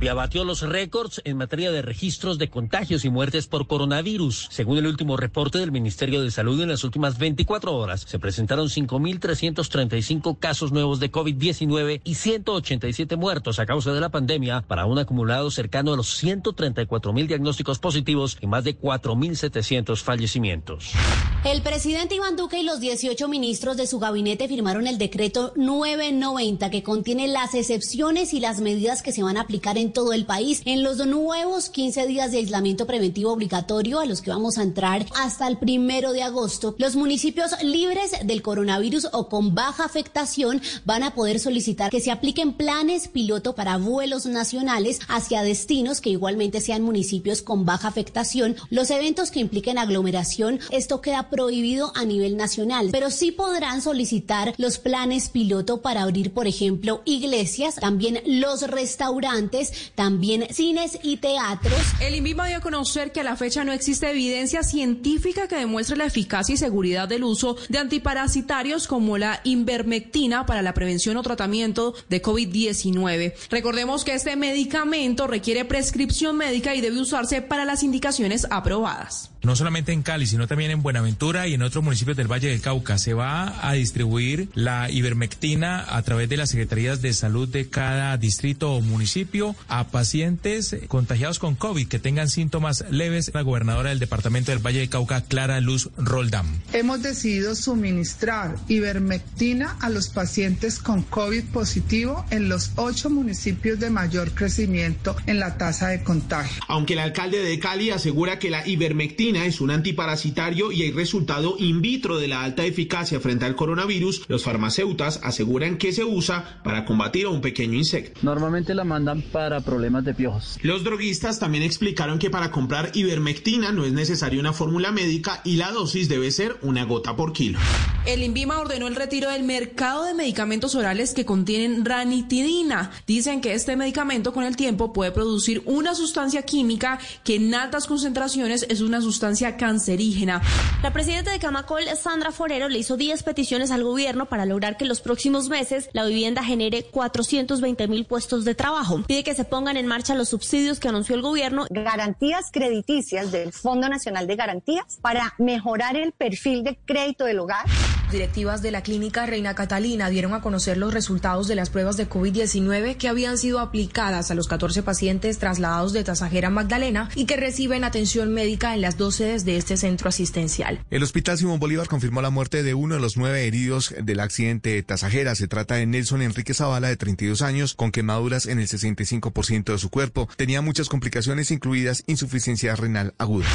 Colombia 0.00 0.14
batió 0.14 0.44
los 0.44 0.62
récords 0.62 1.20
en 1.26 1.36
materia 1.36 1.70
de 1.70 1.82
registros 1.82 2.38
de 2.38 2.48
contagios 2.48 3.04
y 3.04 3.10
muertes 3.10 3.46
por 3.46 3.66
coronavirus. 3.66 4.48
Según 4.50 4.78
el 4.78 4.86
último 4.86 5.18
reporte 5.18 5.58
del 5.58 5.72
Ministerio 5.72 6.22
de 6.22 6.30
Salud, 6.30 6.58
en 6.62 6.70
las 6.70 6.84
últimas 6.84 7.18
24 7.18 7.76
horas 7.76 8.06
se 8.08 8.18
presentaron 8.18 8.68
5.335 8.68 10.38
casos 10.38 10.72
nuevos 10.72 11.00
de 11.00 11.12
COVID-19 11.12 12.00
y 12.02 12.14
187 12.14 13.16
muertos 13.16 13.58
a 13.58 13.66
causa 13.66 13.92
de 13.92 14.00
la 14.00 14.08
pandemia, 14.08 14.62
para 14.62 14.86
un 14.86 14.98
acumulado 14.98 15.50
cercano 15.50 15.92
a 15.92 15.96
los 15.96 16.24
134.000 16.24 17.26
diagnósticos 17.26 17.78
positivos 17.78 18.38
y 18.40 18.46
más 18.46 18.64
de 18.64 18.78
4.700 18.78 20.02
fallecimientos. 20.02 20.94
El 21.42 21.62
presidente 21.62 22.16
Iván 22.16 22.36
Duque 22.36 22.58
y 22.58 22.62
los 22.64 22.80
18 22.80 23.26
ministros 23.26 23.78
de 23.78 23.86
su 23.86 23.98
gabinete 23.98 24.46
firmaron 24.46 24.86
el 24.86 24.98
decreto 24.98 25.54
990 25.56 26.68
que 26.68 26.82
contiene 26.82 27.28
las 27.28 27.54
excepciones 27.54 28.34
y 28.34 28.40
las 28.40 28.60
medidas 28.60 29.00
que 29.00 29.10
se 29.10 29.22
van 29.22 29.38
a 29.38 29.40
aplicar 29.40 29.78
en 29.78 29.90
todo 29.90 30.12
el 30.12 30.26
país 30.26 30.60
en 30.66 30.82
los 30.82 30.98
nuevos 31.06 31.70
15 31.70 32.06
días 32.06 32.30
de 32.30 32.38
aislamiento 32.38 32.86
preventivo 32.86 33.32
obligatorio 33.32 34.00
a 34.00 34.04
los 34.04 34.20
que 34.20 34.28
vamos 34.28 34.58
a 34.58 34.62
entrar 34.62 35.06
hasta 35.18 35.48
el 35.48 35.56
primero 35.56 36.12
de 36.12 36.22
agosto. 36.22 36.74
Los 36.76 36.94
municipios 36.94 37.52
libres 37.62 38.12
del 38.22 38.42
coronavirus 38.42 39.08
o 39.12 39.30
con 39.30 39.54
baja 39.54 39.86
afectación 39.86 40.60
van 40.84 41.04
a 41.04 41.14
poder 41.14 41.40
solicitar 41.40 41.90
que 41.90 42.00
se 42.00 42.10
apliquen 42.10 42.52
planes 42.52 43.08
piloto 43.08 43.54
para 43.54 43.78
vuelos 43.78 44.26
nacionales 44.26 45.00
hacia 45.08 45.42
destinos 45.42 46.02
que 46.02 46.10
igualmente 46.10 46.60
sean 46.60 46.82
municipios 46.82 47.40
con 47.40 47.64
baja 47.64 47.88
afectación. 47.88 48.56
Los 48.68 48.90
eventos 48.90 49.30
que 49.30 49.40
impliquen 49.40 49.78
aglomeración, 49.78 50.60
esto 50.70 51.00
queda 51.00 51.29
prohibido 51.30 51.92
a 51.94 52.04
nivel 52.04 52.36
nacional, 52.36 52.88
pero 52.92 53.10
sí 53.10 53.32
podrán 53.32 53.82
solicitar 53.82 54.54
los 54.58 54.78
planes 54.78 55.28
piloto 55.28 55.80
para 55.80 56.02
abrir, 56.02 56.32
por 56.32 56.46
ejemplo, 56.46 57.02
iglesias, 57.04 57.76
también 57.76 58.20
los 58.26 58.62
restaurantes 58.62 59.90
también 59.94 60.46
cines 60.52 60.98
y 61.02 61.18
teatros. 61.18 61.80
El 62.00 62.14
INVIMA 62.14 62.48
dio 62.48 62.58
a 62.58 62.60
conocer 62.60 63.12
que 63.12 63.20
a 63.20 63.24
la 63.24 63.36
fecha 63.36 63.64
no 63.64 63.72
existe 63.72 64.10
evidencia 64.10 64.62
científica 64.62 65.48
que 65.48 65.56
demuestre 65.56 65.96
la 65.96 66.06
eficacia 66.06 66.54
y 66.54 66.58
seguridad 66.58 67.08
del 67.08 67.24
uso 67.24 67.56
de 67.68 67.78
antiparasitarios 67.78 68.86
como 68.86 69.18
la 69.18 69.40
invermectina 69.44 70.46
para 70.46 70.62
la 70.62 70.74
prevención 70.74 71.16
o 71.16 71.22
tratamiento 71.22 71.94
de 72.08 72.22
COVID-19. 72.22 73.34
Recordemos 73.50 74.04
que 74.04 74.14
este 74.14 74.36
medicamento 74.36 75.26
requiere 75.26 75.64
prescripción 75.64 76.36
médica 76.36 76.74
y 76.74 76.80
debe 76.80 77.00
usarse 77.00 77.42
para 77.42 77.64
las 77.64 77.82
indicaciones 77.82 78.46
aprobadas. 78.50 79.30
No 79.42 79.56
solamente 79.56 79.92
en 79.92 80.02
Cali, 80.02 80.26
sino 80.26 80.46
también 80.46 80.70
en 80.70 80.82
Buenaventura 80.82 81.19
y 81.20 81.52
en 81.52 81.60
otros 81.60 81.84
municipios 81.84 82.16
del 82.16 82.32
Valle 82.32 82.48
del 82.48 82.62
Cauca. 82.62 82.96
Se 82.96 83.12
va 83.12 83.68
a 83.68 83.74
distribuir 83.74 84.48
la 84.54 84.90
ivermectina 84.90 85.84
a 85.94 86.00
través 86.00 86.30
de 86.30 86.38
las 86.38 86.48
secretarías 86.48 87.02
de 87.02 87.12
salud 87.12 87.46
de 87.46 87.68
cada 87.68 88.16
distrito 88.16 88.72
o 88.72 88.80
municipio 88.80 89.54
a 89.68 89.88
pacientes 89.88 90.74
contagiados 90.88 91.38
con 91.38 91.56
COVID 91.56 91.88
que 91.88 91.98
tengan 91.98 92.30
síntomas 92.30 92.86
leves. 92.90 93.30
La 93.34 93.42
gobernadora 93.42 93.90
del 93.90 93.98
departamento 93.98 94.50
del 94.50 94.64
Valle 94.64 94.78
del 94.78 94.88
Cauca, 94.88 95.20
Clara 95.20 95.60
Luz 95.60 95.90
Roldán. 95.98 96.46
Hemos 96.72 97.02
decidido 97.02 97.54
suministrar 97.54 98.56
ivermectina 98.68 99.76
a 99.82 99.90
los 99.90 100.08
pacientes 100.08 100.78
con 100.78 101.02
COVID 101.02 101.44
positivo 101.52 102.24
en 102.30 102.48
los 102.48 102.72
ocho 102.76 103.10
municipios 103.10 103.78
de 103.78 103.90
mayor 103.90 104.32
crecimiento 104.32 105.14
en 105.26 105.38
la 105.38 105.58
tasa 105.58 105.88
de 105.88 106.02
contagio. 106.02 106.62
Aunque 106.66 106.94
el 106.94 107.00
alcalde 107.00 107.42
de 107.42 107.58
Cali 107.58 107.90
asegura 107.90 108.38
que 108.38 108.48
la 108.48 108.66
ivermectina 108.66 109.44
es 109.44 109.60
un 109.60 109.70
antiparasitario 109.70 110.72
y 110.72 110.80
hay 110.80 110.92
resultado 111.10 111.56
in 111.58 111.80
vitro 111.80 112.18
de 112.18 112.28
la 112.28 112.42
alta 112.42 112.64
eficacia 112.64 113.20
frente 113.20 113.44
al 113.44 113.54
coronavirus, 113.54 114.24
los 114.28 114.42
farmacéutas 114.42 115.20
aseguran 115.22 115.78
que 115.78 115.92
se 115.92 116.04
usa 116.04 116.60
para 116.64 116.84
combatir 116.84 117.26
a 117.26 117.28
un 117.28 117.40
pequeño 117.40 117.74
insecto. 117.74 118.20
Normalmente 118.22 118.74
la 118.74 118.84
mandan 118.84 119.22
para 119.22 119.60
problemas 119.60 120.04
de 120.04 120.14
piojos. 120.14 120.58
Los 120.62 120.84
droguistas 120.84 121.38
también 121.38 121.62
explicaron 121.62 122.18
que 122.18 122.30
para 122.30 122.50
comprar 122.50 122.90
ivermectina 122.94 123.72
no 123.72 123.84
es 123.84 123.92
necesaria 123.92 124.40
una 124.40 124.52
fórmula 124.52 124.90
médica 124.90 125.40
y 125.44 125.56
la 125.56 125.70
dosis 125.70 126.08
debe 126.08 126.30
ser 126.30 126.56
una 126.62 126.84
gota 126.84 127.16
por 127.16 127.32
kilo. 127.32 127.58
El 128.06 128.22
INVIMA 128.22 128.58
ordenó 128.58 128.88
el 128.88 128.96
retiro 128.96 129.30
del 129.30 129.42
mercado 129.42 130.04
de 130.04 130.14
medicamentos 130.14 130.74
orales 130.74 131.12
que 131.12 131.24
contienen 131.24 131.84
ranitidina. 131.84 132.90
Dicen 133.06 133.40
que 133.40 133.52
este 133.52 133.76
medicamento 133.76 134.32
con 134.32 134.44
el 134.44 134.56
tiempo 134.56 134.92
puede 134.92 135.12
producir 135.12 135.62
una 135.66 135.94
sustancia 135.94 136.42
química 136.42 136.98
que 137.24 137.36
en 137.36 137.54
altas 137.54 137.86
concentraciones 137.86 138.64
es 138.68 138.80
una 138.80 139.00
sustancia 139.00 139.10
sustancia 139.10 139.56
cancerígena. 139.56 140.40
La 140.82 140.92
presidenta 141.00 141.30
de 141.30 141.38
Camacol, 141.38 141.84
Sandra 141.96 142.30
Forero, 142.30 142.68
le 142.68 142.78
hizo 142.78 142.98
10 142.98 143.22
peticiones 143.22 143.70
al 143.70 143.82
gobierno 143.82 144.26
para 144.26 144.44
lograr 144.44 144.76
que 144.76 144.84
en 144.84 144.90
los 144.90 145.00
próximos 145.00 145.48
meses 145.48 145.88
la 145.94 146.04
vivienda 146.04 146.44
genere 146.44 146.82
420 146.82 147.88
mil 147.88 148.04
puestos 148.04 148.44
de 148.44 148.54
trabajo. 148.54 149.02
Pide 149.06 149.24
que 149.24 149.34
se 149.34 149.44
pongan 149.44 149.78
en 149.78 149.86
marcha 149.86 150.14
los 150.14 150.28
subsidios 150.28 150.78
que 150.78 150.88
anunció 150.88 151.14
el 151.14 151.22
gobierno. 151.22 151.64
Garantías 151.70 152.50
crediticias 152.52 153.32
del 153.32 153.54
Fondo 153.54 153.88
Nacional 153.88 154.26
de 154.26 154.36
Garantías 154.36 154.98
para 155.00 155.32
mejorar 155.38 155.96
el 155.96 156.12
perfil 156.12 156.64
de 156.64 156.78
crédito 156.84 157.24
del 157.24 157.38
hogar 157.38 157.64
directivas 158.10 158.62
de 158.62 158.70
la 158.70 158.82
clínica 158.82 159.26
Reina 159.26 159.54
Catalina 159.54 160.08
dieron 160.10 160.34
a 160.34 160.40
conocer 160.40 160.76
los 160.76 160.92
resultados 160.94 161.48
de 161.48 161.54
las 161.54 161.70
pruebas 161.70 161.96
de 161.96 162.08
COVID-19 162.08 162.96
que 162.96 163.08
habían 163.08 163.38
sido 163.38 163.60
aplicadas 163.60 164.30
a 164.30 164.34
los 164.34 164.48
14 164.48 164.82
pacientes 164.82 165.38
trasladados 165.38 165.92
de 165.92 166.04
Tasajera 166.04 166.50
Magdalena 166.50 167.08
y 167.14 167.26
que 167.26 167.36
reciben 167.36 167.84
atención 167.84 168.32
médica 168.32 168.74
en 168.74 168.80
las 168.80 168.96
dos 168.96 169.16
sedes 169.16 169.44
de 169.44 169.56
este 169.56 169.76
centro 169.76 170.08
asistencial. 170.08 170.84
El 170.90 171.02
Hospital 171.02 171.38
Simón 171.38 171.60
Bolívar 171.60 171.88
confirmó 171.88 172.22
la 172.22 172.30
muerte 172.30 172.62
de 172.62 172.74
uno 172.74 172.94
de 172.94 173.00
los 173.00 173.16
nueve 173.16 173.46
heridos 173.46 173.94
del 174.02 174.20
accidente 174.20 174.70
de 174.70 174.82
Tasajera. 174.82 175.34
Se 175.34 175.48
trata 175.48 175.76
de 175.76 175.86
Nelson 175.86 176.22
Enrique 176.22 176.54
Zavala, 176.54 176.88
de 176.88 176.96
32 176.96 177.42
años, 177.42 177.74
con 177.74 177.92
quemaduras 177.92 178.46
en 178.46 178.58
el 178.58 178.68
65% 178.68 179.72
de 179.72 179.78
su 179.78 179.90
cuerpo. 179.90 180.28
Tenía 180.36 180.62
muchas 180.62 180.88
complicaciones, 180.88 181.50
incluidas 181.50 182.04
insuficiencia 182.06 182.74
renal 182.76 183.14
aguda 183.18 183.46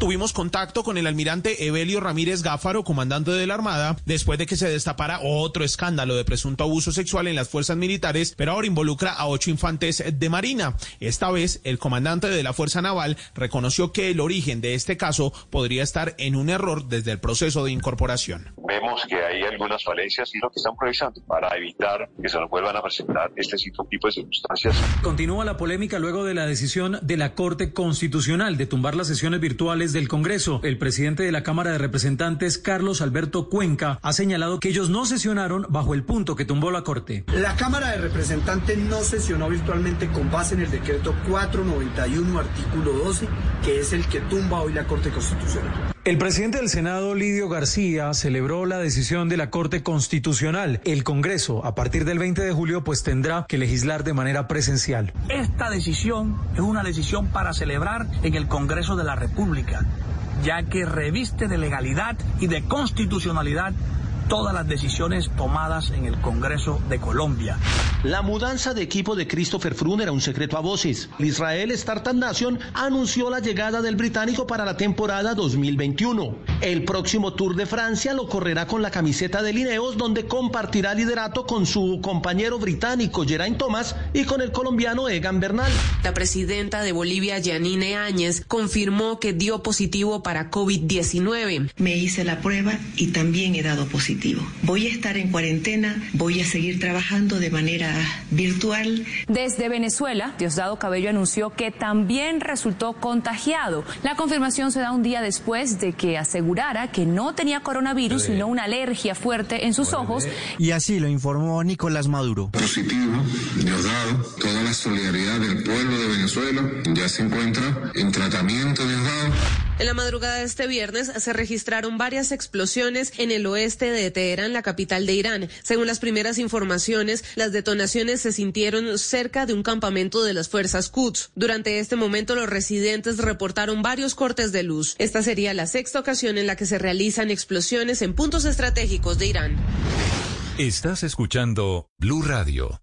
tuvimos 0.00 0.32
contacto 0.32 0.82
con 0.82 0.96
el 0.96 1.06
almirante 1.06 1.66
Evelio 1.66 2.00
Ramírez 2.00 2.42
Gáfaro, 2.42 2.84
comandante 2.84 3.32
de 3.32 3.46
la 3.46 3.52
Armada, 3.52 3.96
después 4.06 4.38
de 4.38 4.46
que 4.46 4.56
se 4.56 4.68
destapara 4.68 5.20
otro 5.22 5.62
escándalo 5.62 6.16
de 6.16 6.24
presunto 6.24 6.64
abuso 6.64 6.90
sexual 6.90 7.28
en 7.28 7.36
las 7.36 7.50
fuerzas 7.50 7.76
militares, 7.76 8.34
pero 8.34 8.52
ahora 8.52 8.66
involucra 8.66 9.12
a 9.12 9.26
ocho 9.26 9.50
infantes 9.50 10.02
de 10.10 10.30
Marina. 10.30 10.74
Esta 11.00 11.30
vez, 11.30 11.60
el 11.64 11.78
comandante 11.78 12.28
de 12.28 12.42
la 12.42 12.54
Fuerza 12.54 12.80
Naval 12.80 13.18
reconoció 13.34 13.92
que 13.92 14.10
el 14.10 14.20
origen 14.20 14.62
de 14.62 14.74
este 14.74 14.96
caso 14.96 15.34
podría 15.50 15.82
estar 15.82 16.14
en 16.16 16.34
un 16.34 16.48
error 16.48 16.88
desde 16.88 17.12
el 17.12 17.20
proceso 17.20 17.62
de 17.62 17.72
incorporación. 17.72 18.54
Vemos 18.66 19.04
que 19.06 19.16
hay 19.16 19.42
algunas 19.42 19.84
falencias 19.84 20.34
y 20.34 20.38
lo 20.38 20.48
que 20.48 20.56
están 20.56 20.76
previsando 20.76 21.20
para 21.26 21.54
evitar 21.58 22.08
que 22.22 22.28
se 22.30 22.40
nos 22.40 22.48
vuelvan 22.48 22.74
a 22.74 22.82
presentar 22.82 23.30
este 23.36 23.58
tipo 23.58 24.06
de 24.08 24.12
circunstancias. 24.12 24.76
Continúa 25.02 25.44
la 25.44 25.58
polémica 25.58 25.98
luego 25.98 26.24
de 26.24 26.32
la 26.32 26.46
decisión 26.46 26.98
de 27.02 27.16
la 27.18 27.34
Corte 27.34 27.74
Constitucional 27.74 28.56
de 28.56 28.64
tumbar 28.64 28.94
las 28.94 29.08
sesiones 29.08 29.40
virtuales 29.40 29.89
del 29.92 30.08
Congreso. 30.08 30.60
El 30.62 30.78
presidente 30.78 31.22
de 31.22 31.32
la 31.32 31.42
Cámara 31.42 31.72
de 31.72 31.78
Representantes, 31.78 32.58
Carlos 32.58 33.00
Alberto 33.00 33.48
Cuenca, 33.48 33.98
ha 34.02 34.12
señalado 34.12 34.60
que 34.60 34.68
ellos 34.68 34.90
no 34.90 35.06
sesionaron 35.06 35.66
bajo 35.68 35.94
el 35.94 36.02
punto 36.02 36.36
que 36.36 36.44
tumbó 36.44 36.70
la 36.70 36.82
Corte. 36.82 37.24
La 37.34 37.56
Cámara 37.56 37.90
de 37.92 37.98
Representantes 37.98 38.78
no 38.78 39.00
sesionó 39.00 39.48
virtualmente 39.48 40.08
con 40.08 40.30
base 40.30 40.54
en 40.54 40.62
el 40.62 40.70
decreto 40.70 41.14
491, 41.28 42.38
artículo 42.38 42.92
12, 42.92 43.28
que 43.64 43.80
es 43.80 43.92
el 43.92 44.06
que 44.06 44.20
tumba 44.20 44.60
hoy 44.60 44.72
la 44.72 44.86
Corte 44.86 45.10
Constitucional. 45.10 45.94
El 46.02 46.16
presidente 46.16 46.56
del 46.56 46.70
Senado, 46.70 47.14
Lidio 47.14 47.50
García, 47.50 48.14
celebró 48.14 48.64
la 48.64 48.78
decisión 48.78 49.28
de 49.28 49.36
la 49.36 49.50
Corte 49.50 49.82
Constitucional. 49.82 50.80
El 50.84 51.04
Congreso, 51.04 51.62
a 51.66 51.74
partir 51.74 52.06
del 52.06 52.18
20 52.18 52.40
de 52.40 52.52
julio, 52.52 52.82
pues 52.82 53.02
tendrá 53.02 53.44
que 53.46 53.58
legislar 53.58 54.02
de 54.02 54.14
manera 54.14 54.48
presencial. 54.48 55.12
Esta 55.28 55.68
decisión 55.68 56.40
es 56.54 56.60
una 56.60 56.82
decisión 56.82 57.26
para 57.26 57.52
celebrar 57.52 58.06
en 58.22 58.34
el 58.34 58.48
Congreso 58.48 58.96
de 58.96 59.04
la 59.04 59.14
República, 59.14 59.84
ya 60.42 60.62
que 60.62 60.86
reviste 60.86 61.48
de 61.48 61.58
legalidad 61.58 62.16
y 62.40 62.46
de 62.46 62.62
constitucionalidad 62.62 63.74
todas 64.30 64.54
las 64.54 64.66
decisiones 64.66 65.30
tomadas 65.36 65.90
en 65.90 66.06
el 66.06 66.18
Congreso 66.22 66.80
de 66.88 66.98
Colombia. 66.98 67.58
La 68.02 68.22
mudanza 68.22 68.72
de 68.72 68.80
equipo 68.80 69.14
de 69.14 69.28
Christopher 69.28 69.74
Froome 69.74 70.04
era 70.04 70.12
un 70.12 70.22
secreto 70.22 70.56
a 70.56 70.60
voces. 70.60 71.10
Israel 71.18 71.70
Startup 71.72 72.14
Nation 72.14 72.58
anunció 72.72 73.28
la 73.28 73.40
llegada 73.40 73.82
del 73.82 73.94
británico 73.94 74.46
para 74.46 74.64
la 74.64 74.78
temporada 74.78 75.34
2021. 75.34 76.34
El 76.62 76.84
próximo 76.84 77.34
Tour 77.34 77.56
de 77.56 77.66
Francia 77.66 78.14
lo 78.14 78.26
correrá 78.26 78.66
con 78.66 78.80
la 78.80 78.90
camiseta 78.90 79.42
de 79.42 79.52
Lineos, 79.52 79.98
donde 79.98 80.24
compartirá 80.24 80.94
liderato 80.94 81.44
con 81.44 81.66
su 81.66 82.00
compañero 82.02 82.58
británico 82.58 83.26
Geraint 83.26 83.58
Thomas 83.58 83.94
y 84.14 84.24
con 84.24 84.40
el 84.40 84.50
colombiano 84.50 85.10
Egan 85.10 85.38
Bernal. 85.38 85.70
La 86.02 86.14
presidenta 86.14 86.80
de 86.80 86.92
Bolivia, 86.92 87.38
Yanine 87.38 87.96
Áñez, 87.96 88.42
confirmó 88.48 89.20
que 89.20 89.34
dio 89.34 89.62
positivo 89.62 90.22
para 90.22 90.50
COVID-19. 90.50 91.72
Me 91.76 91.98
hice 91.98 92.24
la 92.24 92.40
prueba 92.40 92.78
y 92.96 93.08
también 93.08 93.56
he 93.56 93.62
dado 93.62 93.84
positivo. 93.88 94.40
Voy 94.62 94.86
a 94.86 94.90
estar 94.90 95.18
en 95.18 95.30
cuarentena, 95.30 96.02
voy 96.14 96.40
a 96.40 96.46
seguir 96.46 96.80
trabajando 96.80 97.38
de 97.38 97.50
manera 97.50 97.89
virtual. 98.30 99.06
Desde 99.28 99.68
Venezuela, 99.68 100.34
Diosdado 100.38 100.78
Cabello 100.78 101.10
anunció 101.10 101.50
que 101.50 101.70
también 101.70 102.40
resultó 102.40 102.94
contagiado. 102.94 103.84
La 104.02 104.16
confirmación 104.16 104.72
se 104.72 104.80
da 104.80 104.92
un 104.92 105.02
día 105.02 105.20
después 105.22 105.80
de 105.80 105.92
que 105.92 106.18
asegurara 106.18 106.90
que 106.90 107.06
no 107.06 107.34
tenía 107.34 107.60
coronavirus, 107.60 108.24
sino 108.24 108.46
una 108.46 108.64
alergia 108.64 109.14
fuerte 109.14 109.66
en 109.66 109.74
sus 109.74 109.92
ojos. 109.92 110.26
Y 110.58 110.72
así 110.72 111.00
lo 111.00 111.08
informó 111.08 111.62
Nicolás 111.64 112.08
Maduro. 112.08 112.50
Positivo, 112.50 113.22
Diosdado, 113.56 114.24
toda 114.40 114.62
la 114.62 114.72
solidaridad 114.72 115.38
del 115.40 115.62
pueblo 115.62 115.98
de 115.98 116.08
Venezuela 116.08 116.62
ya 116.94 117.08
se 117.08 117.22
encuentra 117.22 117.92
en 117.94 118.12
tratamiento, 118.12 118.86
Diosdado. 118.86 119.69
En 119.80 119.86
la 119.86 119.94
madrugada 119.94 120.36
de 120.36 120.44
este 120.44 120.66
viernes 120.66 121.10
se 121.16 121.32
registraron 121.32 121.96
varias 121.96 122.32
explosiones 122.32 123.14
en 123.16 123.30
el 123.30 123.46
oeste 123.46 123.90
de 123.90 124.10
Teherán, 124.10 124.52
la 124.52 124.60
capital 124.60 125.06
de 125.06 125.14
Irán. 125.14 125.48
Según 125.62 125.86
las 125.86 125.98
primeras 125.98 126.36
informaciones, 126.36 127.24
las 127.34 127.50
detonaciones 127.50 128.20
se 128.20 128.30
sintieron 128.30 128.98
cerca 128.98 129.46
de 129.46 129.54
un 129.54 129.62
campamento 129.62 130.22
de 130.22 130.34
las 130.34 130.50
fuerzas 130.50 130.90
Quds. 130.90 131.30
Durante 131.34 131.78
este 131.78 131.96
momento, 131.96 132.34
los 132.34 132.46
residentes 132.46 133.16
reportaron 133.16 133.80
varios 133.80 134.14
cortes 134.14 134.52
de 134.52 134.64
luz. 134.64 134.96
Esta 134.98 135.22
sería 135.22 135.54
la 135.54 135.66
sexta 135.66 135.98
ocasión 135.98 136.36
en 136.36 136.46
la 136.46 136.56
que 136.56 136.66
se 136.66 136.78
realizan 136.78 137.30
explosiones 137.30 138.02
en 138.02 138.12
puntos 138.12 138.44
estratégicos 138.44 139.18
de 139.18 139.28
Irán. 139.28 139.56
Estás 140.58 141.04
escuchando 141.04 141.88
Blue 141.98 142.20
Radio. 142.20 142.82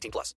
18 0.01 0.11
plus. 0.11 0.35